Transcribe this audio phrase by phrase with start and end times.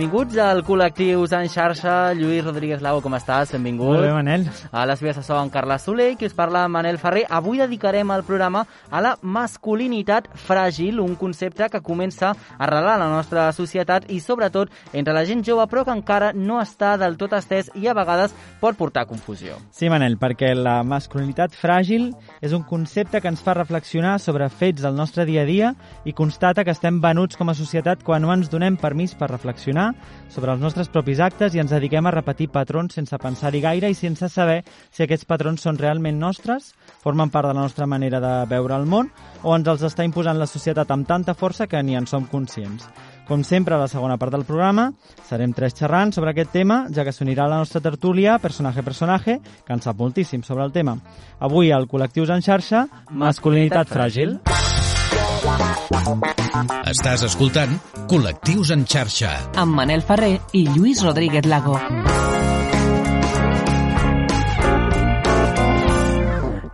[0.00, 2.14] Benvinguts al Col·lectius en xarxa.
[2.16, 3.50] Lluís Rodríguez Lago, com estàs?
[3.52, 3.98] Benvingut.
[3.98, 4.46] Molt bé, Manel.
[4.72, 7.26] A les vies de en Carles Soler, qui us parla Manel Ferrer.
[7.28, 13.10] Avui dedicarem el programa a la masculinitat fràgil, un concepte que comença a arrelar la
[13.10, 17.36] nostra societat i sobretot entre la gent jove, però que encara no està del tot
[17.36, 19.60] estès i a vegades pot portar confusió.
[19.70, 24.80] Sí, Manel, perquè la masculinitat fràgil és un concepte que ens fa reflexionar sobre fets
[24.80, 25.74] del nostre dia a dia
[26.06, 29.89] i constata que estem venuts com a societat quan no ens donem permís per reflexionar
[30.28, 33.98] sobre els nostres propis actes i ens dediquem a repetir patrons sense pensar-hi gaire i
[33.98, 38.34] sense saber si aquests patrons són realment nostres, formen part de la nostra manera de
[38.50, 39.10] veure el món
[39.42, 42.88] o ens els està imposant la societat amb tanta força que ni en som conscients.
[43.30, 44.88] Com sempre, a la segona part del programa,
[45.28, 49.76] serem tres xerrant sobre aquest tema, ja que s'unirà la nostra tertúlia personatge personatge, que
[49.76, 50.96] en sap moltíssim sobre el tema.
[51.38, 54.40] Avui, al Col·lectius en xarxa, Masculinitat fràgil.
[56.90, 57.76] Estàs escoltant
[58.10, 59.30] Col·lectius en xarxa.
[59.60, 61.76] amb Manel Ferrer i Lluís Rodríguez Lago.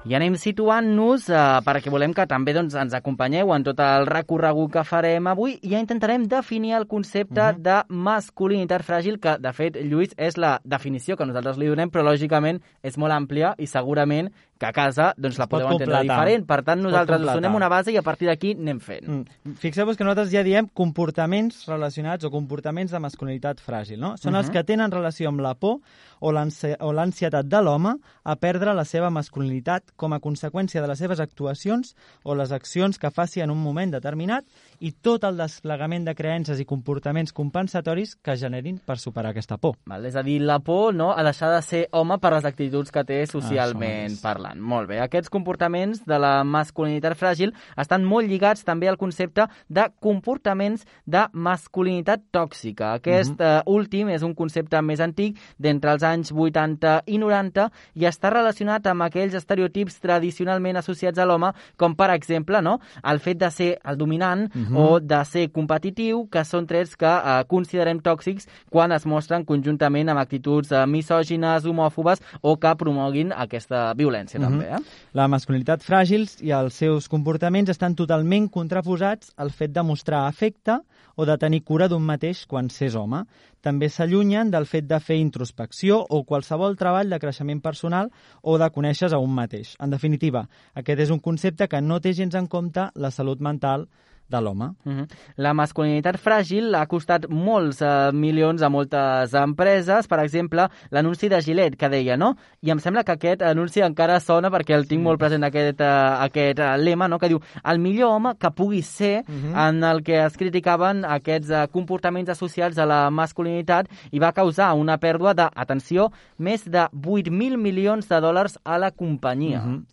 [0.06, 4.70] I anem situant-nos eh, perquè volem que també doncs, ens acompanyeu en tot el recorregut
[4.76, 7.58] que farem avui i ja intentarem definir el concepte uh -huh.
[7.58, 12.04] de masculinitat fràgil, que de fet, Lluís, és la definició que nosaltres li donem, però
[12.04, 16.24] lògicament és molt àmplia i segurament que a casa doncs, la podeu entendre completar.
[16.24, 16.46] diferent.
[16.46, 19.06] Per tant, nosaltres us donem una base i a partir d'aquí anem fent.
[19.08, 19.54] Mm.
[19.60, 24.16] Fixeu-vos que nosaltres ja diem comportaments relacionats o comportaments de masculinitat fràgil, no?
[24.16, 24.52] Són els Mhm.
[24.52, 25.80] que tenen relació amb la por
[26.20, 30.88] o l'ansi- o l'ansietat de l'home a perdre la seva masculinitat com a conseqüència de
[30.88, 34.44] les seves actuacions o les accions que faci en un moment determinat
[34.80, 39.76] i tot el desplegament de creences i comportaments compensatoris que generin per superar aquesta por.
[39.84, 40.06] Val?
[40.06, 43.04] És a dir, la por no, a deixar de ser home per les actituds que
[43.04, 44.20] té socialment és.
[44.46, 44.60] Parlant.
[44.60, 45.00] Molt bé.
[45.00, 51.26] Aquests comportaments de la masculinitat fràgil estan molt lligats també al concepte de comportaments de
[51.32, 52.94] masculinitat tòxica.
[52.94, 58.04] Aquest uh últim és un concepte més antic d'entre els anys 80 i 90 i
[58.06, 63.38] està relacionat amb aquells estereotips tradicionalment associats a l'home, com per exemple no, el fet
[63.38, 64.46] de ser el dominant
[64.76, 70.08] o de ser competitiu, que són trets que eh, considerem tòxics quan es mostren conjuntament
[70.08, 74.68] amb actituds eh, misògines, homòfobes o que promoguin aquesta violència també.
[74.76, 74.80] Eh?
[75.16, 80.78] La masculinitat fràgil i els seus comportaments estan totalment contraposats al fet de mostrar afecte
[81.16, 83.24] o de tenir cura d'un mateix quan s'és home.
[83.64, 88.68] També s'allunyen del fet de fer introspecció o qualsevol treball de creixement personal o de
[88.70, 89.74] conèixer a un mateix.
[89.80, 93.88] En definitiva, aquest és un concepte que no té gens en compte la salut mental
[94.28, 94.64] de l'home.
[94.84, 95.06] Uh -huh.
[95.36, 100.06] La masculinitat fràgil ha costat molts eh, milions a moltes empreses.
[100.06, 102.36] Per exemple, l'anunci de Gillette que deia, no?
[102.60, 106.22] I em sembla que aquest anunci encara sona perquè el tinc molt present aquest, uh,
[106.24, 107.18] aquest uh, lema, no?
[107.18, 109.68] Que diu, el millor home que pugui ser, uh -huh.
[109.68, 114.74] en el que es criticaven aquests uh, comportaments associats a la masculinitat i va causar
[114.74, 119.60] una pèrdua de, atenció, més de 8.000 milions de dòlars a la companyia.
[119.60, 119.66] -huh.
[119.66, 119.84] Mhm.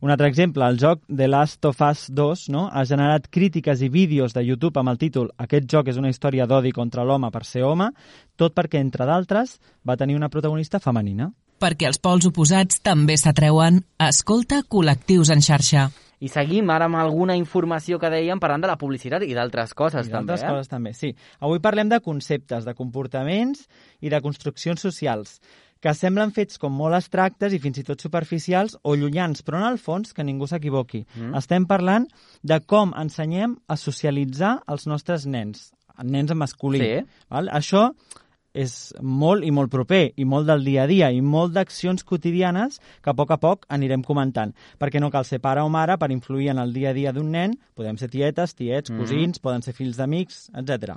[0.00, 2.68] Un altre exemple, el joc The Last of Us 2 no?
[2.72, 6.46] ha generat crítiques i vídeos de YouTube amb el títol Aquest joc és una història
[6.46, 7.90] d'odi contra l'home per ser home,
[8.36, 11.30] tot perquè, entre d'altres, va tenir una protagonista femenina.
[11.58, 13.82] Perquè els pols oposats també s'atreuen.
[13.98, 15.88] Escolta Col·lectius en xarxa.
[16.24, 20.06] I seguim ara amb alguna informació que dèiem parlant de la publicitat i d'altres coses
[20.06, 20.32] I també.
[20.32, 20.52] d'altres eh?
[20.52, 21.12] coses també, sí.
[21.40, 23.66] Avui parlem de conceptes, de comportaments
[24.00, 25.40] i de construccions socials
[25.84, 29.68] que semblen fets com molt abstractes i fins i tot superficials o llunyans, però en
[29.68, 31.02] el fons, que ningú s'equivoqui.
[31.12, 31.34] Mm.
[31.36, 32.08] Estem parlant
[32.40, 35.68] de com ensenyem a socialitzar els nostres nens,
[36.00, 36.80] nens en masculí.
[36.80, 37.24] Sí.
[37.28, 37.52] Val?
[37.52, 37.90] Això
[38.54, 42.78] és molt i molt proper i molt del dia a dia i molt d'accions quotidianes
[43.02, 44.54] que a poc a poc anirem comentant.
[44.78, 47.32] Perquè no cal ser pare o mare per influir en el dia a dia d'un
[47.34, 50.94] nen, podem ser tietes, tiets, cosins, poden ser fills d'amics, etc.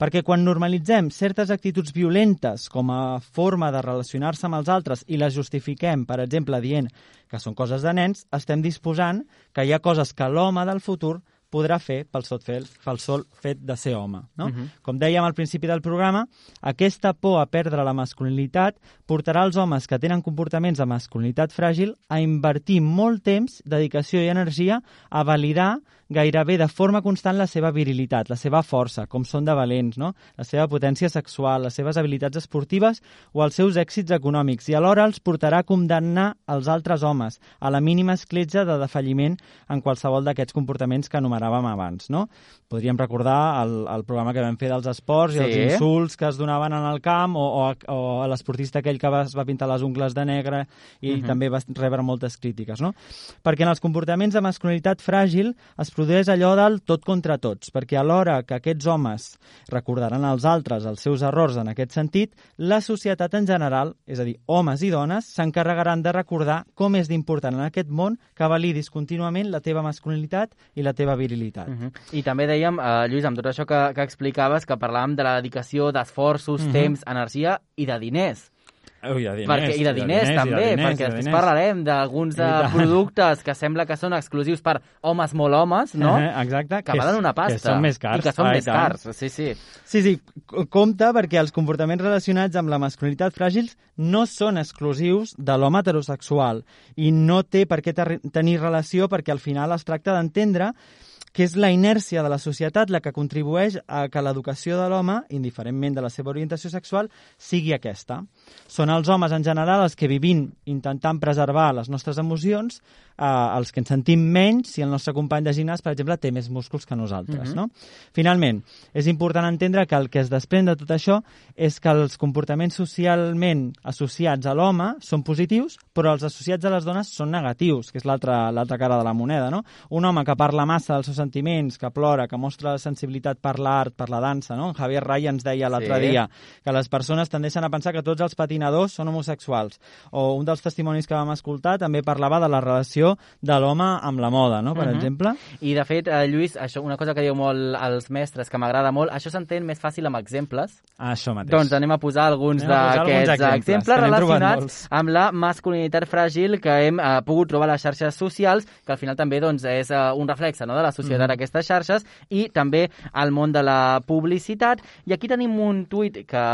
[0.00, 5.20] Perquè quan normalitzem certes actituds violentes com a forma de relacionar-se amb els altres i
[5.20, 6.88] les justifiquem, per exemple, dient
[7.30, 11.18] que són coses de nens, estem disposant que hi ha coses que l'home del futur
[11.54, 14.24] podrà fer pel sol fet, pel sol fet de ser home.
[14.36, 14.48] No?
[14.48, 14.68] Uh -huh.
[14.82, 16.26] Com dèiem al principi del programa,
[16.60, 21.94] aquesta por a perdre la masculinitat portarà els homes que tenen comportaments de masculinitat fràgil
[22.08, 25.78] a invertir molt temps, dedicació i energia a validar,
[26.14, 30.12] gairebé de forma constant la seva virilitat, la seva força, com són de valents, no?
[30.38, 33.02] la seva potència sexual, les seves habilitats esportives
[33.32, 37.72] o els seus èxits econòmics, i alhora els portarà a condemnar els altres homes a
[37.74, 39.36] la mínima escletja de defalliment
[39.68, 42.08] en qualsevol d'aquests comportaments que enumeràvem abans.
[42.14, 42.26] No?
[42.70, 45.42] Podríem recordar el, el programa que vam fer dels esports sí.
[45.42, 49.10] i els insults que es donaven en el camp o, o, o l'esportista aquell que
[49.10, 50.64] va, es va pintar les ungles de negre
[51.00, 51.26] i uh -huh.
[51.26, 52.80] també va rebre moltes crítiques.
[52.80, 52.94] No?
[53.44, 57.96] Perquè en els comportaments de masculinitat fràgil es produeix allò del tot contra tots, perquè
[57.98, 59.38] alhora que aquests homes
[59.70, 64.24] recordaran als altres els seus errors en aquest sentit, la societat en general, és a
[64.24, 68.90] dir, homes i dones, s'encarregaran de recordar com és d'important en aquest món que validis
[68.90, 71.68] contínuament la teva masculinitat i la teva virilitat.
[71.68, 71.92] Uh -huh.
[72.12, 75.36] I també dèiem, eh, Lluís, amb tot això que, que explicaves, que parlàvem de la
[75.40, 76.72] dedicació d'esforços, uh -huh.
[76.72, 78.53] temps, energia i de diners.
[79.12, 81.08] Ui, de diners, perquè, I de diners, i de diners també, i de diners, perquè
[81.10, 86.16] després parlarem d'alguns de productes que sembla que són exclusius per homes molt homes, no?
[86.18, 86.80] Eh, exacte.
[86.82, 87.58] Que, que valen una pasta.
[87.58, 88.22] Que són més cars.
[88.22, 89.50] I que són més cars, sí, sí.
[89.84, 90.16] Sí, sí,
[90.72, 96.64] compte perquè els comportaments relacionats amb la masculinitat fràgils no són exclusius de l'home heterosexual
[96.96, 100.72] i no té per què tenir relació perquè al final es tracta d'entendre
[101.34, 105.18] que és la inèrcia de la societat la que contribueix a que l'educació de l'home,
[105.34, 108.20] indiferentment de la seva orientació sexual, sigui aquesta.
[108.66, 112.80] Són els homes en general els que vivint intentant preservar les nostres emocions,
[113.18, 116.32] eh, els que ens sentim menys si el nostre company de gimnàs, per exemple, té
[116.34, 117.50] més músculs que nosaltres.
[117.50, 117.56] Uh -huh.
[117.56, 117.68] no?
[118.12, 118.62] Finalment,
[118.92, 121.22] és important entendre que el que es desprèn de tot això
[121.56, 126.84] és que els comportaments socialment associats a l'home són positius, però els associats a les
[126.84, 129.50] dones són negatius, que és l'altra cara de la moneda.
[129.50, 129.62] No?
[129.90, 133.94] Un home que parla massa dels seus sentiments, que plora, que mostra sensibilitat per l'art,
[133.94, 134.72] per la dansa, no?
[134.74, 136.08] Javier Ray ens deia l'altre sí.
[136.08, 136.28] dia
[136.64, 139.80] que les persones tendeixen a pensar que tots els patinadors són homosexuals.
[140.12, 144.22] O un dels testimonis que vam escoltar també parlava de la relació de l'home amb
[144.22, 144.74] la moda, no?
[144.74, 144.92] per uh mhm.
[144.92, 144.96] -huh.
[144.96, 145.34] exemple.
[145.60, 148.92] I, de fet, eh, Lluís, això, una cosa que diu molt als mestres, que m'agrada
[148.92, 150.82] molt, això s'entén més fàcil amb exemples.
[150.98, 151.50] Ah, això mateix.
[151.50, 157.00] Doncs anem a posar alguns d'aquests exemples, exemples relacionats amb la masculinitat fràgil que hem
[157.00, 160.28] eh, pogut trobar a les xarxes socials, que al final també doncs, és eh, un
[160.28, 160.76] reflexe no?
[160.76, 161.24] de la societat.
[161.28, 161.34] -huh.
[161.34, 164.82] aquestes xarxes, i també al món de la publicitat.
[165.06, 166.46] I aquí tenim un tuit que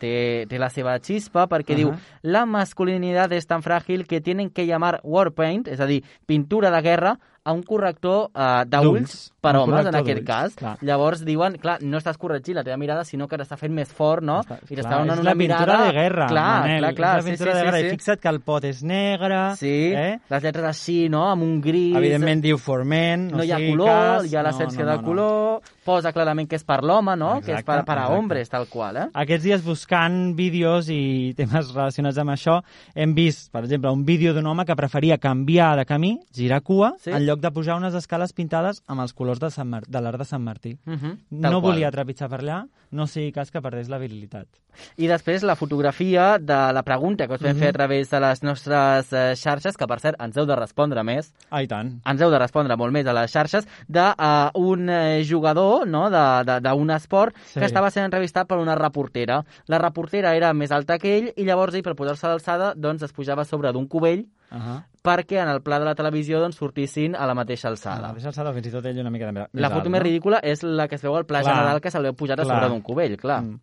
[0.00, 1.92] té, té la seva xispa, perquè uh -huh.
[1.92, 6.70] diu la masculinitat és tan fràgil que tienen que llamar Warpaint, és a dir, pintura
[6.70, 10.54] de guerra a un corrector uh, d'ulls per homes, en aquest cas.
[10.58, 10.72] Clar.
[10.82, 14.24] Llavors diuen, clar, no estàs corregint la teva mirada, sinó que t'està fent més fort,
[14.26, 14.40] no?
[14.42, 15.76] Està, I t'està donant una mirada...
[15.84, 16.82] de guerra, clar, Manel.
[16.82, 17.78] Clar, clar, és la pintura sí, sí, de guerra.
[17.78, 17.92] Sí, sí.
[17.92, 19.38] I fixa't que el pot és negre...
[19.60, 20.16] Sí, eh?
[20.32, 21.94] les lletres així, no?, amb un gris...
[22.00, 24.26] Evidentment diu for men, no, no hi ha color, cas.
[24.26, 25.76] hi ha l'essència no, no, no, de color, no.
[25.86, 28.66] posa clarament que és per l'home, no?, exacte, que és per, per a hombres, tal
[28.72, 29.06] qual, eh?
[29.22, 32.58] Aquests dies buscant vídeos i temes relacionats amb això,
[32.98, 36.96] hem vist, per exemple, un vídeo d'un home que preferia canviar de camí, girar cua,
[36.98, 37.14] sí?
[37.14, 40.18] en lloc de pujar unes escales pintades amb els colors de, Sant Mar de l'art
[40.18, 40.78] de Sant Martí.
[40.86, 41.62] Uh -huh, no qual.
[41.62, 44.48] volia trepitjar per allà, no sigui cas que perdés la virilitat.
[44.96, 47.60] I després la fotografia de la pregunta que us vam uh -huh.
[47.60, 51.02] fer a través de les nostres eh, xarxes, que per cert ens heu de respondre
[51.02, 51.32] més.
[51.50, 52.00] Ah, i tant.
[52.04, 56.90] Ens heu de respondre molt més a les xarxes, d'un uh, eh, jugador no, d'un
[56.90, 57.60] esport sí.
[57.60, 59.44] que estava sent entrevistat per una reportera.
[59.68, 63.02] La reportera era més alta que ell i llavors ell, per posar-se a l'alçada, doncs
[63.02, 64.82] es pujava sobre d'un cubell uh -huh.
[65.02, 67.96] perquè en el pla de la televisió doncs, sortissin a la mateixa alçada.
[67.96, 70.00] A la mateixa alçada, fins i tot ell una mica més La foto alt, més
[70.00, 70.04] no?
[70.04, 72.46] ridícula és la que es veu al pla clar, general que se l'heu pujat clar.
[72.46, 73.42] a sobre d'un cubell, clar.
[73.42, 73.60] Mm.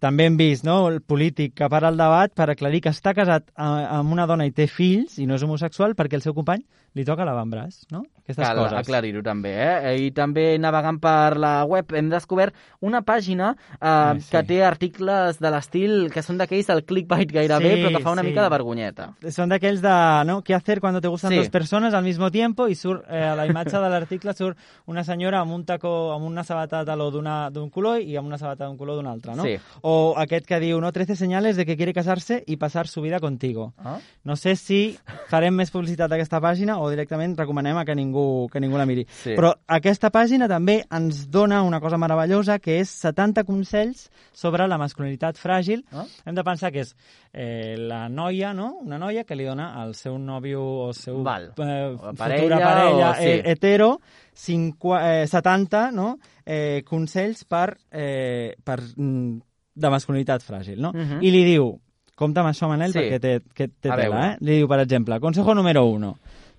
[0.00, 3.48] També hem vist no, el polític que para el debat per aclarir que està casat
[3.56, 6.64] amb una dona i té fills i no és homosexual perquè el seu company
[6.96, 8.06] li toca l'avantbraç, no?
[8.26, 8.78] Aquestes Cal coses.
[8.80, 9.90] aclarir-ho també, eh?
[10.02, 14.30] I també navegant per la web hem descobert una pàgina eh, Ai, sí.
[14.32, 18.14] que té articles de l'estil que són d'aquells del clickbait gairebé, sí, però que fa
[18.16, 18.32] una sí.
[18.32, 19.08] mica de vergonyeta.
[19.30, 19.94] Són d'aquells de,
[20.26, 20.40] no?
[20.46, 21.42] Què hacer cuando te gustan sí.
[21.42, 24.58] dos persones al mismo tiempo i surt, eh, a la imatge de l'article surt
[24.90, 28.40] una senyora amb un tacó, amb una sabata de taló d'un color i amb una
[28.40, 29.44] sabata d'un color d'un altre, no?
[29.44, 29.54] Sí.
[29.86, 33.20] O aquest que diu, no, 13 senyales de que quiere casarse i passar su vida
[33.22, 33.68] contigo.
[33.78, 34.00] Ah?
[34.26, 34.96] No sé si
[35.30, 39.04] farem més publicitat d'aquesta pàgina o directament recomanem a que ningú, que ningú la miri.
[39.22, 39.36] Sí.
[39.38, 44.80] Però aquesta pàgina també ens dona una cosa meravellosa, que és 70 consells sobre la
[44.82, 45.86] masculinitat fràgil.
[45.94, 46.08] Ah?
[46.26, 46.94] Hem de pensar que és
[47.30, 48.72] eh, la noia, no?
[48.82, 51.52] una noia que li dona al seu nòvio o seu Val.
[51.54, 53.30] Eh, o parella, futura parella o, sí.
[53.36, 53.90] eh, hetero
[54.34, 56.16] 50, eh, 70 no?
[56.44, 59.45] eh, consells per, eh, per, mm,
[59.76, 60.80] de masculinitat fràgil.
[60.80, 60.90] No?
[60.90, 61.12] Uh mhm.
[61.12, 61.22] -huh.
[61.22, 61.78] I li diu,
[62.16, 62.98] compta amb això, Manel, sí.
[62.98, 64.36] perquè té, que té tela, eh?
[64.40, 66.16] Li diu, per exemple, consejo número uno,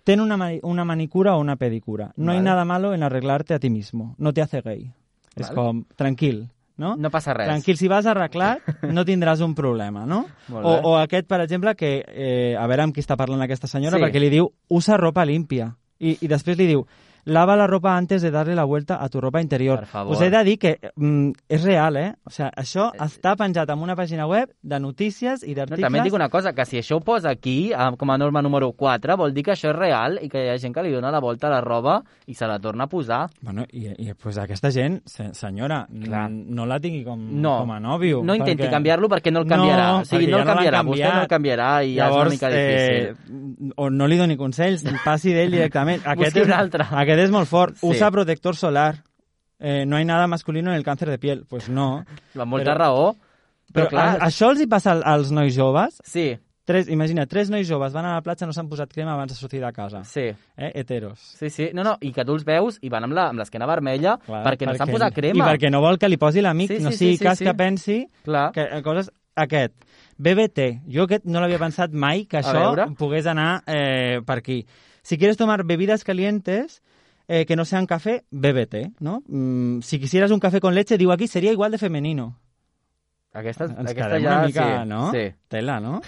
[0.08, 2.14] Ten una, una manicura o una pedicura.
[2.16, 2.38] No vale.
[2.38, 4.16] hay nada malo en arreglarte a ti mismo.
[4.18, 4.86] No te hace gay.
[4.86, 4.94] Vale.
[5.36, 6.48] És com, tranquil,
[6.78, 6.96] no?
[6.96, 7.50] No passa res.
[7.50, 8.64] Tranquil, si vas arreglat,
[8.96, 10.22] no tindràs un problema, no?
[10.48, 14.00] O, o aquest, per exemple, que, eh, a veure amb qui està parlant aquesta senyora,
[14.00, 14.06] sí.
[14.06, 15.74] perquè li diu, usa ropa límpia.
[16.00, 16.86] I, I després li diu,
[17.28, 19.80] lava la ropa antes de darle la vuelta a tu ropa interior.
[19.84, 20.16] Per favor.
[20.16, 22.14] Us he de dir que mm, és real, eh?
[22.26, 25.84] O sea, això està penjat en una pàgina web de notícies i No, d'articles.
[25.84, 28.42] també et dic una cosa, que si això ho posa aquí, eh, com a norma
[28.42, 30.92] número 4, vol dir que això és real i que hi ha gent que li
[30.92, 33.28] dona la volta a la roba i se la torna a posar.
[33.42, 36.30] Bueno, i, i pues aquesta gent, se, senyora, Clar.
[36.32, 38.24] no la tingui com, No, com a nòvio.
[38.24, 39.88] no intenti perquè- canviar-lo perquè no el canviarà.
[39.92, 42.30] No, o sigui, no el no canviarà, vostè no el canviarà i ja és una
[42.30, 43.04] mica difícil.
[43.68, 46.02] Eh, o no li doni consells, passi d'ell directament.
[46.06, 46.86] Aquest Busqui és, un altre.
[46.90, 47.76] Aquest és molt fort.
[47.78, 47.88] Sí.
[47.88, 49.04] Usa protector solar.
[49.60, 51.46] Eh, no hay nada masculino en el cáncer de piel.
[51.50, 52.04] Pues no.
[52.36, 53.16] Amb molta Però- raó.
[53.74, 56.00] Però, Però, clar, a, això els hi passa al- als nois joves.
[56.04, 59.32] sí, Tres, imagina, tres nois joves van a la platja no s'han posat crema abans
[59.32, 60.04] de sortir de casa.
[60.04, 60.20] sí.
[60.58, 60.72] Eh?
[60.76, 61.18] Heteros.
[61.40, 61.70] Sí, sí.
[61.74, 64.74] No, no, i que tu els veus i van amb l'esquena vermella Clar, perquè no
[64.76, 65.46] s'han posat crema.
[65.46, 67.38] I perquè no vol que li posi l'amic, Sí, no sí, sigui sí, sí, cas
[67.38, 67.46] sí.
[67.46, 68.52] que pensi Clar.
[68.52, 69.10] que eh, coses...
[69.36, 69.74] Aquest,
[70.18, 70.82] BBT.
[70.92, 72.88] Jo aquest no l'havia pensat mai que A això veure.
[72.98, 74.66] pogués anar eh, per aquí.
[75.04, 76.82] Si quieres tomar bebidas calientes
[77.28, 79.24] eh, que no sean café, bébete, ¿no?
[79.28, 82.40] Mm, si quisieras un café con leche, digo aquí, sería igual de femenino.
[83.38, 85.12] Ens aquesta quedem ja, una mica, sí, no?
[85.12, 85.34] Sí.
[85.48, 86.02] Tela, no?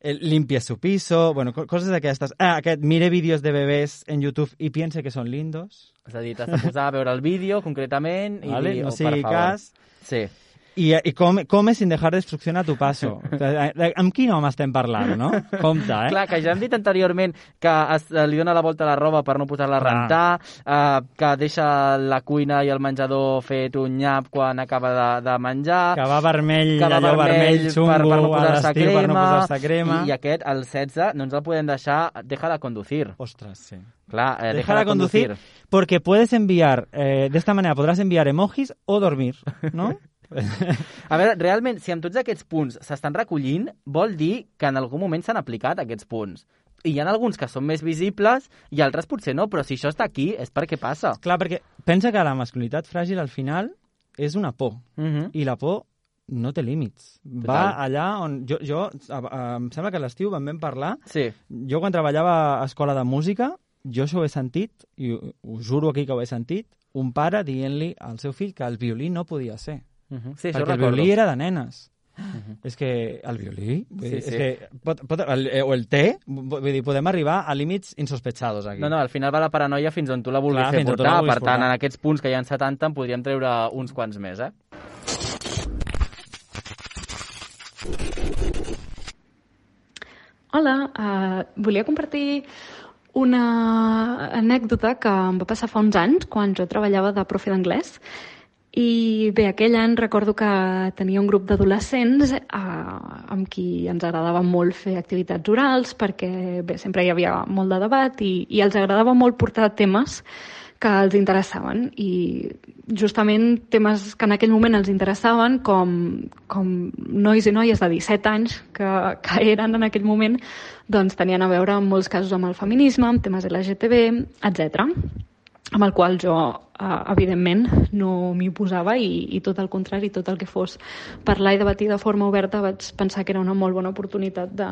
[0.00, 2.34] El, limpie su piso, bueno, co- coses d'aquestes.
[2.38, 5.94] Ah, aquest, mire vídeos de bebés en YouTube i piense que son lindos.
[6.06, 8.74] És a dir, t'has de posar a veure el vídeo concretament i Vale?
[8.76, 9.32] dir, No oh, per sigui favor.
[9.38, 9.72] cas.
[10.04, 10.26] Sí.
[10.76, 13.20] I, i come, come sin dejar destrucción a tu paso.
[13.30, 15.30] Eh, eh, Amb quin home estem parlant, no?
[15.60, 16.08] Compte, eh?
[16.10, 18.96] Clar, que ja hem dit anteriorment que es, eh, li dona la volta a la
[18.98, 21.66] roba per no posar-la a rentar, eh, que deixa
[21.98, 26.20] la cuina i el menjador fet un nyap quan acaba de, de menjar, Que va
[26.24, 30.00] vermell, que va allò vermell, xungo, per, per no posar-se crema, per no posar-se crema.
[30.04, 33.12] I, i aquest, el 16, no ens el podem deixar, déjala conducir.
[33.18, 33.78] Ostras, sí.
[34.10, 35.36] Clar, eh, Déjala conducir,
[35.70, 39.36] porque puedes enviar, eh, de esta manera podrás enviar emojis o dormir,
[39.72, 39.96] ¿no?
[41.12, 45.02] A veure, realment, si amb tots aquests punts s'estan recollint, vol dir que en algun
[45.04, 46.46] moment s'han aplicat aquests punts.
[46.84, 49.88] I hi ha alguns que són més visibles i altres potser no, però si això
[49.92, 51.14] està aquí és perquè passa.
[51.24, 53.72] Clar, perquè pensa que la masculinitat fràgil al final
[54.18, 54.76] és una por.
[54.96, 55.30] Uh -huh.
[55.32, 55.86] I la por
[56.28, 57.20] no té límits.
[57.24, 58.44] Va allà on...
[58.48, 60.96] Jo, jo a, a, em sembla que l'estiu vam vam parlar.
[61.06, 61.30] Sí,
[61.68, 63.54] Jo quan treballava a escola de música,
[63.84, 67.42] jo això ho he sentit, i us juro aquí que ho he sentit, un pare
[67.44, 69.82] dient-li al seu fill que el violí no podia ser.
[70.10, 70.36] Uh -huh.
[70.36, 70.96] sí això perquè el recordo.
[70.96, 71.90] violí era de nenes.
[72.16, 72.56] Uh -huh.
[72.62, 74.30] És que el violí, vull Sí, dir, sí.
[74.30, 77.92] és que pot, pot, el, eh, o el té, vull dir, podem arribar a límits
[77.96, 78.80] insospechados aquí.
[78.80, 80.90] No, no, al final va la paranoia fins on tu la vulguis Clar, fer fins
[80.90, 81.12] on tu portar.
[81.12, 81.66] la vulguis Per tant, portar.
[81.66, 84.52] en aquests punts que hi ha 70 en podríem treure uns quants més, eh?
[90.54, 92.44] Hola, uh, volia compartir
[93.18, 97.96] una anècdota que em va passar fa uns anys quan jo treballava de profe d'anglès
[98.74, 100.48] i bé, aquell any recordo que
[100.98, 106.76] tenia un grup d'adolescents eh, amb qui ens agradava molt fer activitats orals perquè bé,
[106.82, 110.22] sempre hi havia molt de debat i, i els agradava molt portar temes
[110.82, 112.10] que els interessaven i
[112.98, 115.92] justament temes que en aquell moment els interessaven com,
[116.50, 118.88] com nois i noies de 17 anys que,
[119.22, 120.40] que eren en aquell moment
[120.90, 124.02] doncs tenien a veure en molts casos amb el feminisme, amb temes LGTB,
[124.50, 124.90] etc
[125.72, 126.34] amb el qual jo,
[126.78, 130.78] eh, evidentment, no m'hi posava i, i tot el contrari, tot el que fos
[131.24, 134.70] parlar i debatir de forma oberta vaig pensar que era una molt bona oportunitat de,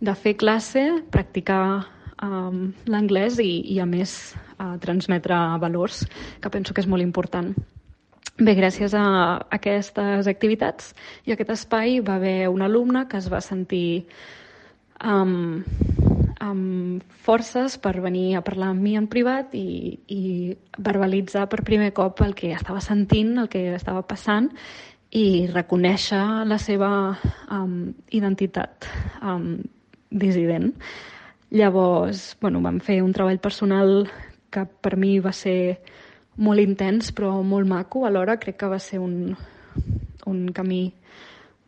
[0.00, 1.86] de fer classe, practicar
[2.22, 6.04] um, l'anglès i, i, a més, uh, transmetre valors,
[6.40, 7.52] que penso que és molt important.
[8.36, 9.04] Bé, gràcies a
[9.54, 10.90] aquestes activitats
[11.24, 14.04] i a aquest espai va haver un alumne que es va sentir
[15.00, 15.62] um,
[16.46, 20.22] amb forces per venir a parlar amb mi en privat i, i
[20.78, 24.50] verbalitzar per primer cop el que estava sentint, el que estava passant
[25.16, 26.90] i reconèixer la seva
[27.52, 28.88] um, identitat
[29.22, 29.56] um,
[30.10, 30.72] dissident.
[31.54, 34.08] Llavors, bueno, vam fer un treball personal
[34.50, 35.78] que per mi va ser
[36.42, 38.04] molt intens però molt maco.
[38.06, 39.36] Alhora crec que va ser un,
[40.26, 40.90] un camí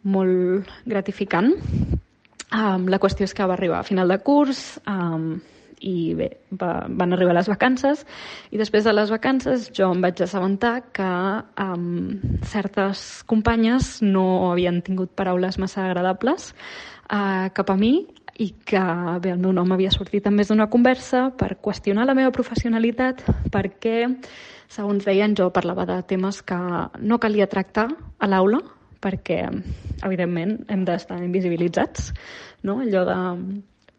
[0.03, 1.55] molt gratificant.
[2.49, 5.35] Um, la qüestió és que va arribar a final de curs um,
[5.85, 8.07] i bé, va, van arribar les vacances
[8.49, 11.09] i després de les vacances jo em vaig assabentar que
[11.61, 12.15] um,
[12.49, 16.55] certes companyes no havien tingut paraules massa agradables
[17.13, 18.07] uh, cap a mi
[18.39, 18.81] i que
[19.21, 23.27] bé, el meu nom havia sortit en més d'una conversa per qüestionar la meva professionalitat
[23.53, 24.07] perquè,
[24.73, 26.59] segons deien, jo parlava de temes que
[26.99, 28.63] no calia tractar a l'aula
[29.05, 29.43] perquè,
[30.07, 32.13] evidentment, hem d'estar invisibilitzats,
[32.67, 32.81] no?
[32.85, 33.19] Allò de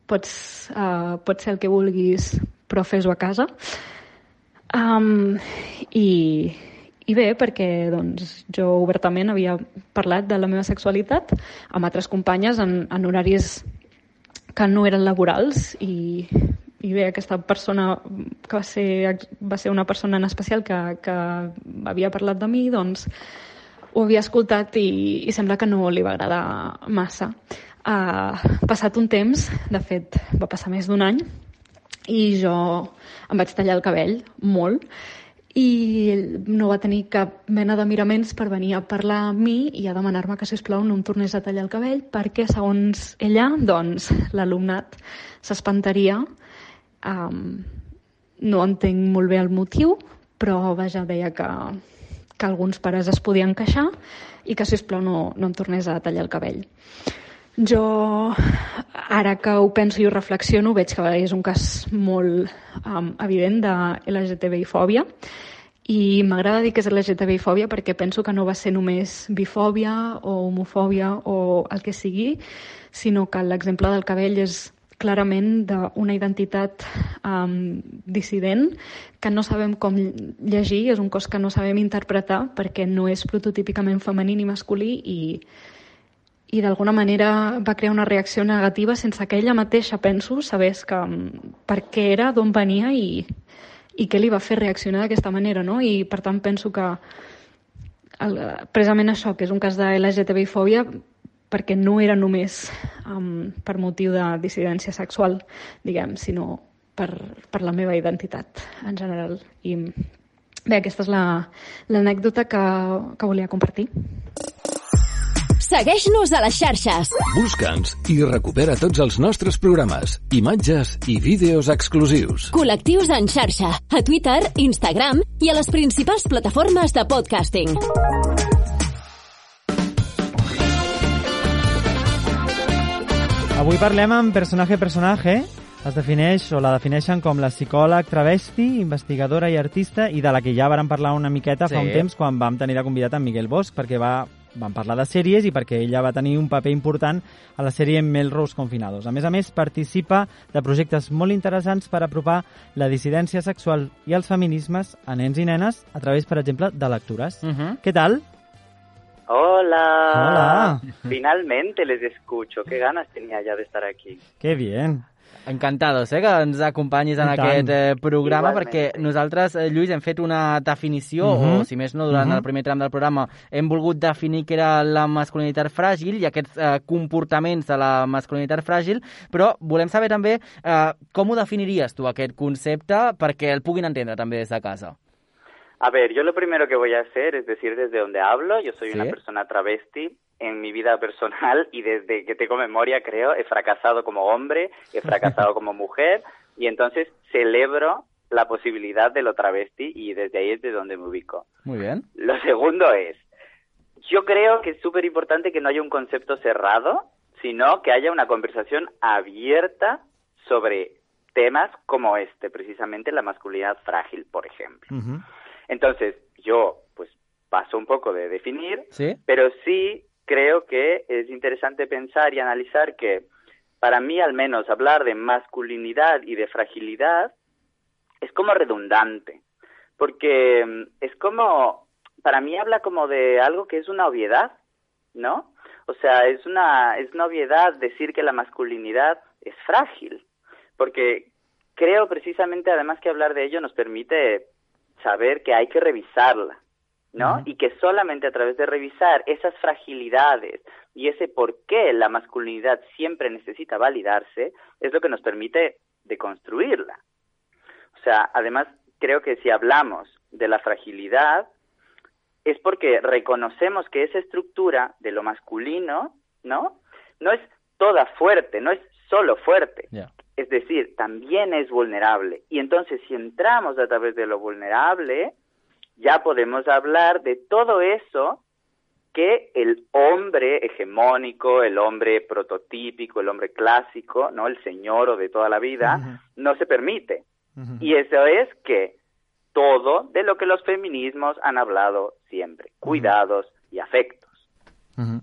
[0.09, 0.31] pots,
[0.73, 2.33] uh, pots ser el que vulguis,
[2.69, 3.47] però fes-ho a casa.
[4.75, 5.37] Um,
[5.97, 6.51] i,
[7.09, 9.57] I bé, perquè doncs, jo obertament havia
[9.97, 13.63] parlat de la meva sexualitat amb altres companyes en, en horaris
[14.53, 16.27] que no eren laborals i
[16.79, 17.97] i bé, aquesta persona
[18.47, 21.15] que va ser, va ser una persona en especial que, que
[21.91, 23.03] havia parlat de mi, doncs
[23.93, 24.89] ho havia escoltat i,
[25.27, 27.31] i sembla que no li va agradar massa.
[27.79, 28.35] Uh,
[28.67, 31.21] passat un temps, de fet va passar més d'un any,
[32.09, 32.53] i jo
[33.29, 34.85] em vaig tallar el cabell molt
[35.57, 36.13] i
[36.45, 39.95] no va tenir cap mena de miraments per venir a parlar amb mi i a
[39.97, 44.99] demanar-me que, sisplau, no em tornés a tallar el cabell perquè, segons ella, doncs, l'alumnat
[45.41, 46.19] s'espantaria.
[47.09, 47.41] Um,
[48.45, 49.97] no entenc molt bé el motiu,
[50.39, 51.49] però, vaja, deia que,
[52.39, 53.89] que alguns pares es podien queixar
[54.47, 56.63] i que, sisplau, no, no em tornés a tallar el cabell.
[57.59, 57.83] Jo,
[59.11, 62.47] ara que ho penso i ho reflexiono, veig que és un cas molt
[62.85, 63.75] um, evident de
[64.07, 65.03] LGTBI-fòbia
[65.89, 70.35] i m'agrada dir que és LGTBI-fòbia perquè penso que no va ser només bifòbia o
[70.45, 72.37] homofòbia o el que sigui,
[72.91, 74.69] sinó que l'exemple del cabell és
[74.99, 76.83] clarament d'una identitat
[77.23, 78.69] um, dissident
[79.19, 83.25] que no sabem com llegir, és un cos que no sabem interpretar perquè no és
[83.27, 85.19] prototípicament femení ni masculí i
[86.49, 90.95] i d'alguna manera va crear una reacció negativa sense que ella mateixa, penso, sabés que,
[90.97, 93.25] mm, per què era, d'on venia i,
[93.95, 95.79] i què li va fer reaccionar d'aquesta manera, no?
[95.81, 96.87] I per tant penso que
[98.19, 98.39] el,
[98.73, 100.85] precisament això, que és un cas de LGTBI-fòbia,
[101.49, 102.67] perquè no era només
[103.05, 105.39] um, per motiu de dissidència sexual,
[105.85, 106.59] diguem, sinó
[106.95, 107.09] per,
[107.49, 109.39] per la meva identitat en general.
[109.63, 112.65] I bé, aquesta és l'anècdota la, que,
[113.17, 113.89] que volia compartir.
[115.69, 117.11] Segueix-nos a les xarxes.
[117.35, 122.49] Busca'ns i recupera tots els nostres programes, imatges i vídeos exclusius.
[122.55, 127.77] Col·lectius en xarxa, a Twitter, Instagram i a les principals plataformes de podcasting.
[133.59, 135.33] Avui parlem amb personatge personatge.
[135.87, 140.39] Es defineix o la defineixen com la psicòleg travesti, investigadora i artista i de la
[140.43, 141.75] que ja vàrem parlar una miqueta sí.
[141.75, 144.13] fa un temps quan vam tenir de convidat en Miguel Bosch perquè va
[144.59, 147.19] van parlar de sèries i perquè ella va tenir un paper important
[147.55, 149.05] a la sèrie Melrose Confinados.
[149.07, 150.23] A més a més, participa
[150.53, 152.41] de projectes molt interessants per apropar
[152.75, 156.89] la dissidència sexual i els feminismes a nens i nenes a través, per exemple, de
[156.89, 157.43] lectures.
[157.43, 157.55] Uh Mhm.
[157.59, 157.77] -huh.
[157.83, 158.21] Què tal?
[159.31, 160.11] Hola.
[160.15, 160.81] Hola.
[161.07, 162.63] Finalmente les escucho.
[162.63, 164.17] Qué ganas tenía ya de estar aquí.
[164.39, 165.03] Qué bien.
[165.45, 167.47] Encantados, eh, que ens acompanyis en I tant.
[167.47, 168.73] aquest eh, programa, Igualment.
[168.73, 171.59] perquè nosaltres, eh, Lluís, hem fet una definició, Mhm.
[171.61, 172.37] o si més no, durant Mhm.
[172.37, 176.57] el primer tram del programa, hem volgut definir què era la masculinitat fràgil i aquests
[176.57, 182.07] eh, comportaments de la masculinitat fràgil, però volem saber també eh, com ho definiries tu,
[182.07, 184.95] aquest concepte, perquè el puguin entendre també des de casa.
[185.79, 188.59] A ver, yo lo primero que voy a hacer es decir desde donde hablo.
[188.59, 188.95] Yo soy Sí.
[188.99, 190.17] una persona travesti.
[190.41, 195.01] En mi vida personal y desde que tengo memoria, creo, he fracasado como hombre, he
[195.01, 196.23] fracasado como mujer
[196.55, 201.03] y entonces celebro la posibilidad de lo travesti y desde ahí es de donde me
[201.07, 201.45] ubico.
[201.65, 202.03] Muy bien.
[202.15, 203.17] Lo segundo es,
[204.09, 207.03] yo creo que es súper importante que no haya un concepto cerrado,
[207.41, 209.99] sino que haya una conversación abierta
[210.47, 210.91] sobre
[211.33, 214.87] temas como este, precisamente la masculinidad frágil, por ejemplo.
[214.95, 215.25] Uh -huh.
[215.69, 217.09] Entonces, yo, pues,
[217.49, 219.15] paso un poco de definir, Sí?
[219.25, 223.23] pero sí creo que es interesante pensar y analizar que,
[223.79, 227.33] para mí al menos, hablar de masculinidad y de fragilidad
[228.19, 229.41] es como redundante,
[229.97, 231.87] porque mm, es como,
[232.21, 234.51] para mí habla como de algo que es una obviedad,
[235.13, 235.53] ¿no?
[235.87, 240.25] O sea, es una, es una obviedad decir que la masculinidad es frágil,
[240.77, 241.31] porque
[241.75, 244.47] creo precisamente además que hablar de ello nos permite
[245.01, 246.59] saber que hay que revisarla,
[247.13, 247.41] ¿no?
[247.45, 250.61] Y que solamente a través de revisar esas fragilidades
[250.93, 256.99] y ese por qué la masculinidad siempre necesita validarse es lo que nos permite deconstruirla.
[257.99, 258.67] O sea, además
[258.99, 261.47] creo que si hablamos de la fragilidad
[262.45, 266.79] es porque reconocemos que esa estructura de lo masculino, ¿no?
[267.19, 267.41] No es
[267.77, 269.87] toda fuerte, no es solo fuerte.
[270.39, 272.43] Es decir, también es vulnerable.
[272.49, 275.33] Y entonces, si entramos a través de lo vulnerable,
[275.97, 278.41] ya podemos hablar de todo eso
[279.13, 284.47] que el hombre hegemónico, el hombre prototípico, el hombre clásico, ¿no?
[284.47, 287.25] El señor o de toda la vida, no se permite.
[287.81, 288.95] Y eso es que
[289.51, 293.79] todo de lo que los feminismos han hablado siempre, cuidados y
[294.99, 295.09] afectos.
[295.09, 295.21] Ujú.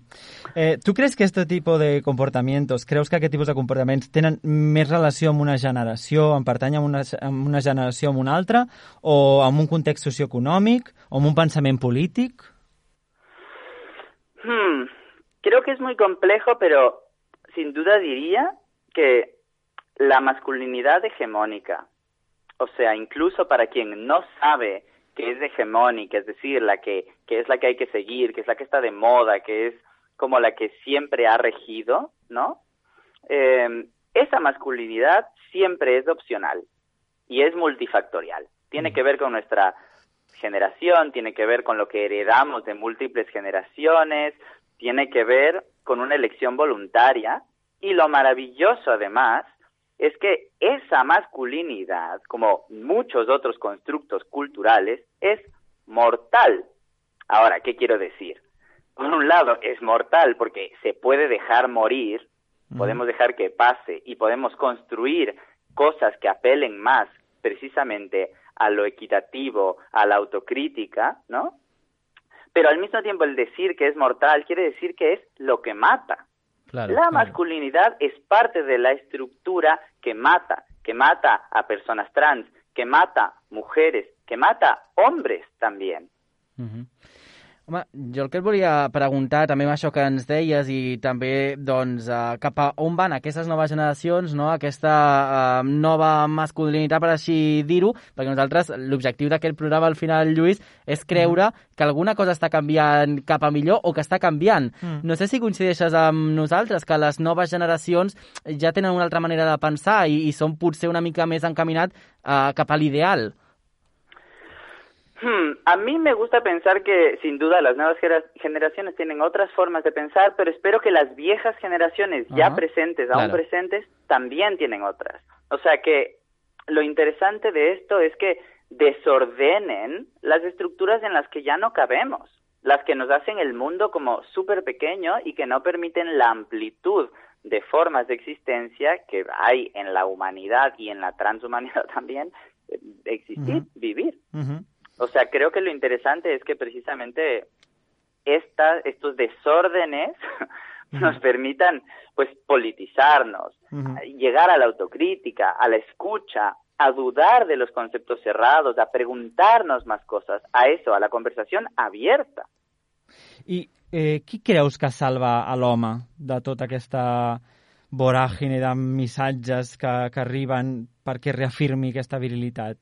[0.55, 4.39] Eh, tu creus que aquest tipus de comportamientos, creus que aquest tipus de comportaments tenen
[4.43, 8.65] més relació amb una generació, en pertany a una, amb una generació amb una altra,
[9.01, 12.41] o amb un context socioeconòmic, o amb un pensament polític?
[14.43, 14.87] Hmm,
[15.41, 17.03] creo que es muy complejo, pero
[17.53, 18.51] sin duda diría
[18.93, 19.35] que
[19.97, 21.87] la masculinidad hegemónica.
[22.59, 24.85] O sea, incluso para quien no sabe
[25.17, 28.41] que es hegemónica, es decir, la que, que es la que hay que seguir, que
[28.41, 29.73] es la que está de moda, que es
[30.15, 32.59] como la que siempre ha regido, ¿no?
[33.27, 36.61] Eh, esa masculinidad siempre es opcional
[37.27, 38.45] y es multifactorial.
[38.69, 39.73] Tiene que ver con nuestra
[40.35, 44.35] generación, tiene que ver con lo que heredamos de múltiples generaciones,
[44.77, 47.41] tiene que ver con una elección voluntaria
[47.81, 49.45] y lo maravilloso además
[49.97, 55.39] es que esa masculinidad, como muchos otros constructos culturales, es
[55.87, 56.65] mortal.
[57.27, 58.41] Ahora, ¿qué quiero decir?
[58.93, 62.27] Por un lado, es mortal porque se puede dejar morir,
[62.77, 65.35] podemos dejar que pase y podemos construir
[65.73, 67.07] cosas que apelen más
[67.41, 71.53] precisamente a lo equitativo, a la autocrítica, ¿no?
[72.53, 75.73] Pero al mismo tiempo el decir que es mortal quiere decir que es lo que
[75.73, 76.26] mata.
[76.71, 82.85] La masculinidad es parte de la estructura que mata, que mata a personas trans, que
[82.85, 86.09] mata mujeres, que mata hombres también.
[87.67, 87.81] Home,
[88.15, 92.05] jo el que et volia preguntar, també amb això que ens deies i també doncs,
[92.07, 94.45] uh, cap a on van aquestes noves generacions, no?
[94.53, 97.35] aquesta uh, nova masculinitat, per així
[97.67, 101.65] dir-ho, perquè nosaltres l'objectiu d'aquest programa al final, Lluís, és creure mm.
[101.75, 104.69] que alguna cosa està canviant cap a millor o que està canviant.
[104.79, 105.01] Mm.
[105.03, 108.15] No sé si coincideixes amb nosaltres, que les noves generacions
[108.47, 111.91] ja tenen una altra manera de pensar i, i són potser una mica més encaminat
[111.91, 113.33] uh, cap a l'ideal.
[115.21, 117.97] Hmm, a mí me gusta pensar que sin duda las nuevas
[118.35, 123.31] generaciones tienen otras formas de pensar, pero espero que las viejas generaciones ya presentes, aún
[123.31, 125.23] presentes, también tienen otras.
[125.49, 126.17] O sea que
[126.67, 132.29] lo interesante de esto es que desordenen las estructuras en las que ya no cabemos,
[132.61, 137.09] las que nos hacen el mundo como súper pequeño y que no permiten la amplitud
[137.43, 142.31] de formas de existencia que hay en la humanidad y en la transhumanidad también,
[142.67, 144.19] eh, existir, vivir.
[144.97, 147.45] O sea, creo que lo interesante es que precisamente
[148.25, 150.11] esta, estos desórdenes
[150.91, 151.83] nos permitan
[152.15, 153.53] pues politizarnos,
[154.17, 159.85] llegar a la autocrítica, a la escucha, a dudar de los conceptos cerrados, a preguntarnos
[159.85, 162.43] más cosas, a eso, a la conversación abierta.
[163.45, 167.03] I eh, qui creus que salva a l'home de tota aquesta
[167.89, 172.77] voràgine de missatges que, que arriben perquè reafirmi aquesta virilitat?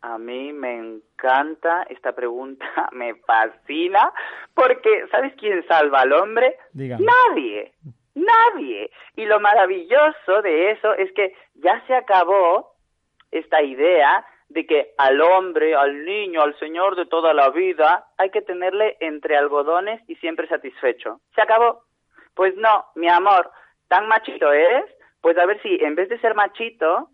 [0.00, 0.72] A mí me
[1.18, 4.12] encanta esta pregunta, me fascina,
[4.54, 6.56] porque ¿sabes quién salva al hombre?
[6.72, 7.72] Nadie,
[8.14, 8.90] nadie.
[9.16, 12.72] Y lo maravilloso de eso es que ya se acabó
[13.30, 18.30] esta idea de que al hombre, al niño, al señor de toda la vida, hay
[18.30, 21.20] que tenerle entre algodones y siempre satisfecho.
[21.34, 21.82] Se acabó.
[22.34, 23.50] Pues no, mi amor,
[23.88, 24.84] tan machito eres,
[25.20, 27.10] pues a ver si en vez de ser machito,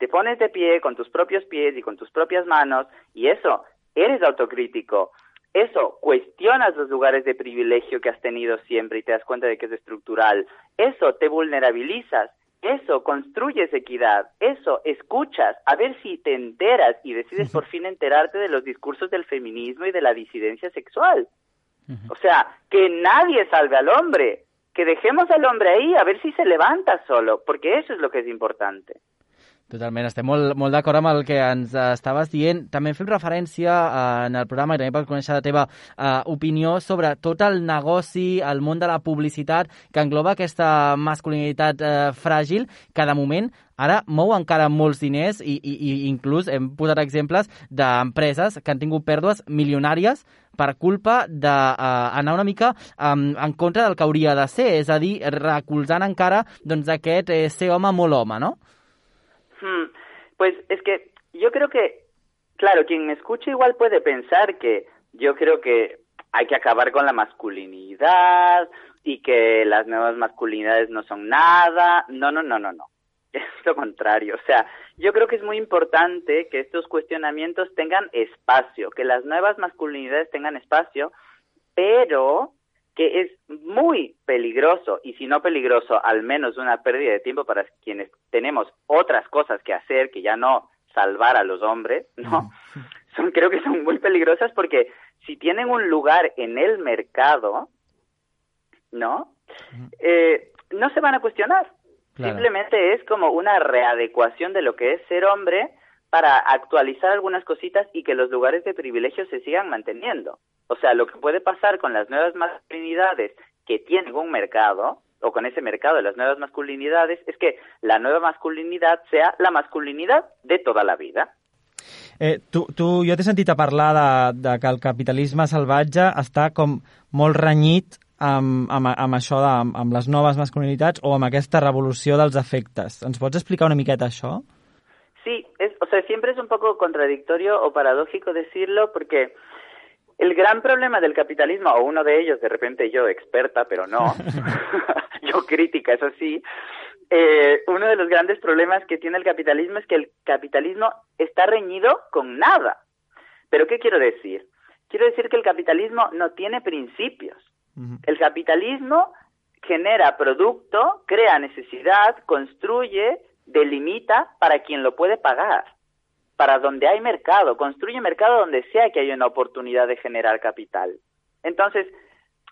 [0.00, 3.64] te pones de pie con tus propios pies y con tus propias manos y eso,
[3.94, 5.12] eres autocrítico.
[5.52, 9.58] Eso, cuestionas los lugares de privilegio que has tenido siempre y te das cuenta de
[9.58, 10.46] que es estructural.
[10.78, 12.30] Eso, te vulnerabilizas.
[12.62, 14.28] Eso, construyes equidad.
[14.40, 15.56] Eso, escuchas.
[15.66, 19.84] A ver si te enteras y decides por fin enterarte de los discursos del feminismo
[19.84, 21.28] y de la disidencia sexual.
[22.08, 24.44] O sea, que nadie salve al hombre.
[24.72, 28.10] Que dejemos al hombre ahí a ver si se levanta solo, porque eso es lo
[28.10, 29.00] que es importante.
[29.70, 32.64] Totalment, estem molt, molt d'acord amb el que ens estaves dient.
[32.74, 36.72] També fem referència uh, en el programa i també per conèixer la teva uh, opinió
[36.82, 42.66] sobre tot el negoci, el món de la publicitat que engloba aquesta masculinitat uh, fràgil
[42.90, 43.46] que de moment
[43.80, 48.82] ara mou encara molts diners i, i, i inclús hem posat exemples d'empreses que han
[48.82, 50.26] tingut pèrdues milionàries
[50.58, 54.90] per culpa d'anar uh, una mica um, en contra del que hauria de ser, és
[54.90, 58.56] a dir, recolzant encara doncs, aquest eh, ser home molt home, no?
[59.60, 59.84] Hmm,
[60.36, 62.04] pues es que yo creo que,
[62.56, 65.98] claro, quien me escucha igual puede pensar que yo creo que
[66.32, 68.68] hay que acabar con la masculinidad
[69.02, 72.04] y que las nuevas masculinidades no son nada.
[72.08, 72.84] No, no, no, no, no.
[73.32, 74.34] Es lo contrario.
[74.34, 79.24] O sea, yo creo que es muy importante que estos cuestionamientos tengan espacio, que las
[79.24, 81.12] nuevas masculinidades tengan espacio,
[81.74, 82.54] pero
[83.00, 87.64] que es muy peligroso, y si no peligroso, al menos una pérdida de tiempo para
[87.82, 92.50] quienes tenemos otras cosas que hacer, que ya no salvar a los hombres, ¿no?
[93.16, 94.92] Son, creo que son muy peligrosas porque
[95.24, 97.70] si tienen un lugar en el mercado,
[98.92, 99.32] ¿no?
[99.98, 101.72] Eh, no se van a cuestionar.
[102.16, 105.70] Simplemente es como una readecuación de lo que es ser hombre
[106.10, 110.38] para actualizar algunas cositas y que los lugares de privilegio se sigan manteniendo.
[110.70, 113.32] O sea, lo que puede pasar con las nuevas masculinidades
[113.66, 117.98] que tienen un mercado o con ese mercado de las nuevas masculinidades es que la
[117.98, 121.34] nueva masculinidad sea la masculinidad de toda la vida.
[122.20, 124.06] Eh, tu, tu, jo t'he sentit a parlar de,
[124.46, 126.78] de que el capitalisme salvatge està com
[127.10, 131.64] molt renyit amb, amb, amb això, de, amb, amb les noves masculinitats o amb aquesta
[131.66, 133.02] revolució dels efectes.
[133.02, 134.36] Ens pots explicar una miqueta això?
[135.24, 139.32] Sí, es, o sea, siempre es un poco contradictorio o paradójico decirlo porque
[140.20, 144.14] el gran problema del capitalismo, o uno de ellos, de repente yo experta, pero no,
[145.22, 146.42] yo crítica, eso sí,
[147.08, 151.46] eh, uno de los grandes problemas que tiene el capitalismo es que el capitalismo está
[151.46, 152.78] reñido con nada.
[153.48, 154.46] ¿Pero qué quiero decir?
[154.88, 157.38] Quiero decir que el capitalismo no tiene principios.
[158.04, 159.12] El capitalismo
[159.62, 165.64] genera producto, crea necesidad, construye, delimita para quien lo puede pagar,
[166.40, 170.94] para donde hay mercado, construye mercado donde sea que haya una oportunidad de generar capital.
[171.42, 171.86] Entonces,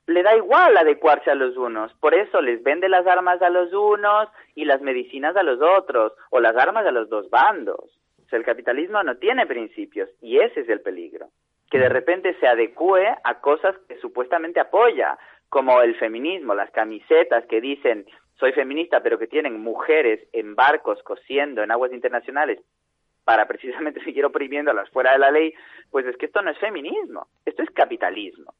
[0.06, 3.72] le da igual adecuarse a los unos, por eso les vende las armas a los
[3.72, 7.98] unos y las medicinas a los otros, o las armas a los dos bandos.
[8.26, 11.28] O sea, el capitalismo no tiene principios y ese es el peligro,
[11.70, 15.16] que de repente se adecue a cosas que supuestamente apoya,
[15.48, 18.04] como el feminismo, las camisetas que dicen
[18.38, 22.60] soy feminista, pero que tienen mujeres en barcos cosiendo en aguas internacionales
[23.28, 25.52] para precisamente seguir oprimiéndolas fuera de la ley,
[25.90, 28.54] pues es que esto no es feminismo, esto es capitalismo.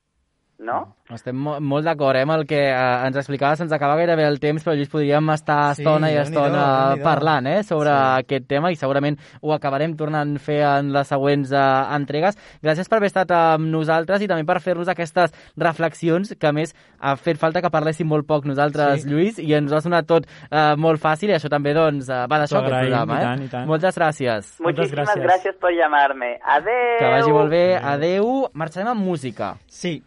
[0.58, 0.94] No?
[1.14, 4.38] Estem mo molt d'acord eh, amb el que eh, ens explicava, se'ns acaba gairebé el
[4.40, 7.04] temps, però Lluís, podríem estar Sí, estona i estona déu-n'hi-do.
[7.04, 8.24] parlant eh, sobre Sí.
[8.24, 12.36] aquest tema i segurament ho acabarem tornant a fer en les següents eh, entregues.
[12.62, 16.74] Gràcies per haver estat amb nosaltres i també per fer-nos aquestes reflexions que a més
[17.00, 19.08] ha fet falta que parléssim molt poc nosaltres, Sí.
[19.08, 22.26] Lluís, i ens ho ha sonat tot eh, molt fàcil i això també doncs, eh,
[22.28, 23.14] va d'això aquest programa.
[23.14, 23.22] i Eh?
[23.24, 23.66] tant, i tant.
[23.66, 24.54] Moltes gràcies.
[24.60, 25.22] Muchísimas gracias.
[25.24, 26.38] gracias por llamarme.
[26.44, 26.98] Adeu.
[26.98, 27.76] Que vagi molt bé.
[27.76, 28.48] Adeu.
[28.52, 29.54] Marxarem amb música.
[29.68, 30.02] Sí.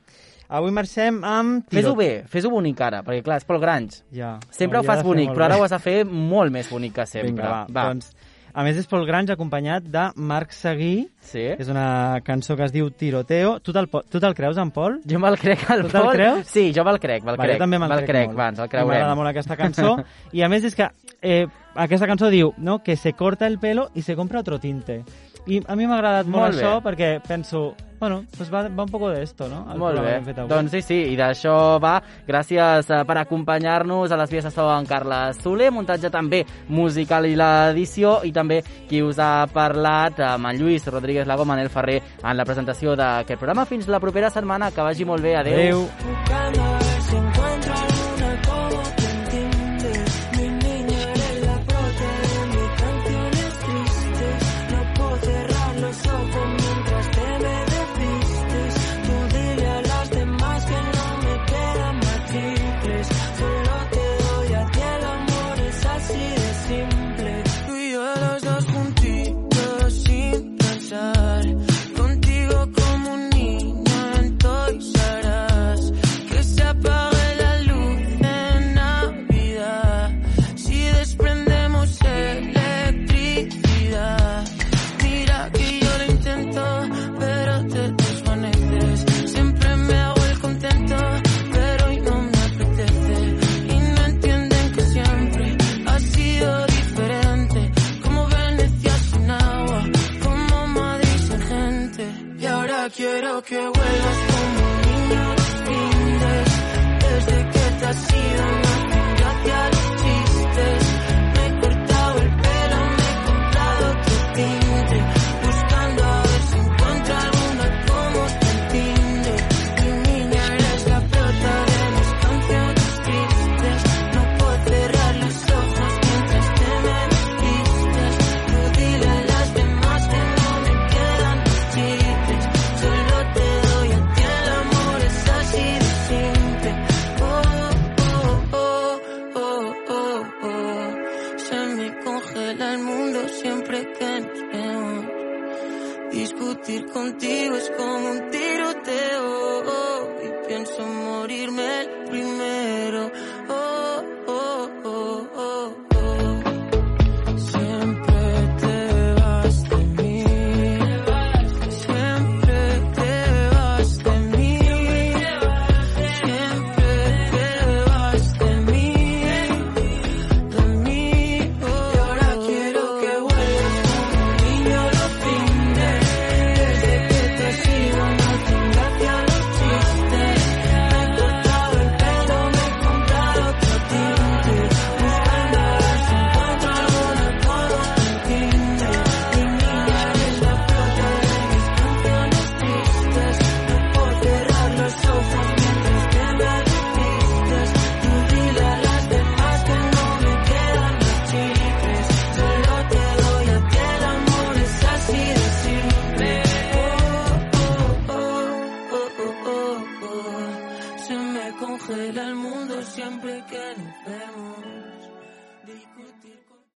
[0.51, 1.63] Avui marxem amb...
[1.71, 4.01] Fes-ho bé, fes-ho bonic ara, perquè clar, és Pol Grange.
[4.11, 4.33] Ja.
[4.51, 7.05] Sempre ho Hauria fas bonic, però ara ho has de fer molt més bonic que
[7.07, 7.31] sempre.
[7.31, 7.85] Vinga, va.
[7.93, 8.11] Doncs,
[8.51, 11.39] a més, és Pol Grange acompanyat de Marc Seguí, Sí?
[11.55, 13.53] és una cançó que es diu Tiroteo.
[13.63, 14.99] Tu te'l po- tu te'l creus, en Pol?
[15.07, 16.11] Jo me'l crec, el Tu te'l Pol.
[16.17, 16.47] creus?
[16.51, 17.53] Sí, jo me'l crec, me'l crec.
[17.55, 18.39] jo també me'l crec, crec, molt.
[18.41, 19.17] va, ens el I M'agrada creurem.
[19.21, 19.95] molt aquesta cançó.
[20.35, 20.89] I a més és que
[21.21, 25.05] eh, aquesta cançó diu no, que se corta el pelo i se compra otro tinte.
[25.47, 26.61] I a mi m'ha agradat molt, Molt bé.
[26.61, 29.65] això perquè penso, bueno, pues va, va un poco de esto, no?
[29.71, 30.49] El Molt bé, que hem fet avui.
[30.49, 31.95] doncs sí, sí, i d'això va.
[32.27, 37.25] Gràcies eh, per acompanyar-nos a les vies de so en Carles Soler, muntatge també musical
[37.25, 42.01] i l'edició, i també qui us ha parlat amb en Lluís Rodríguez Lago, Manel Ferrer,
[42.23, 43.65] en la presentació d'aquest programa.
[43.65, 45.87] Fins la propera setmana, que vagi molt bé, adeu.
[45.89, 46.70] Adéu.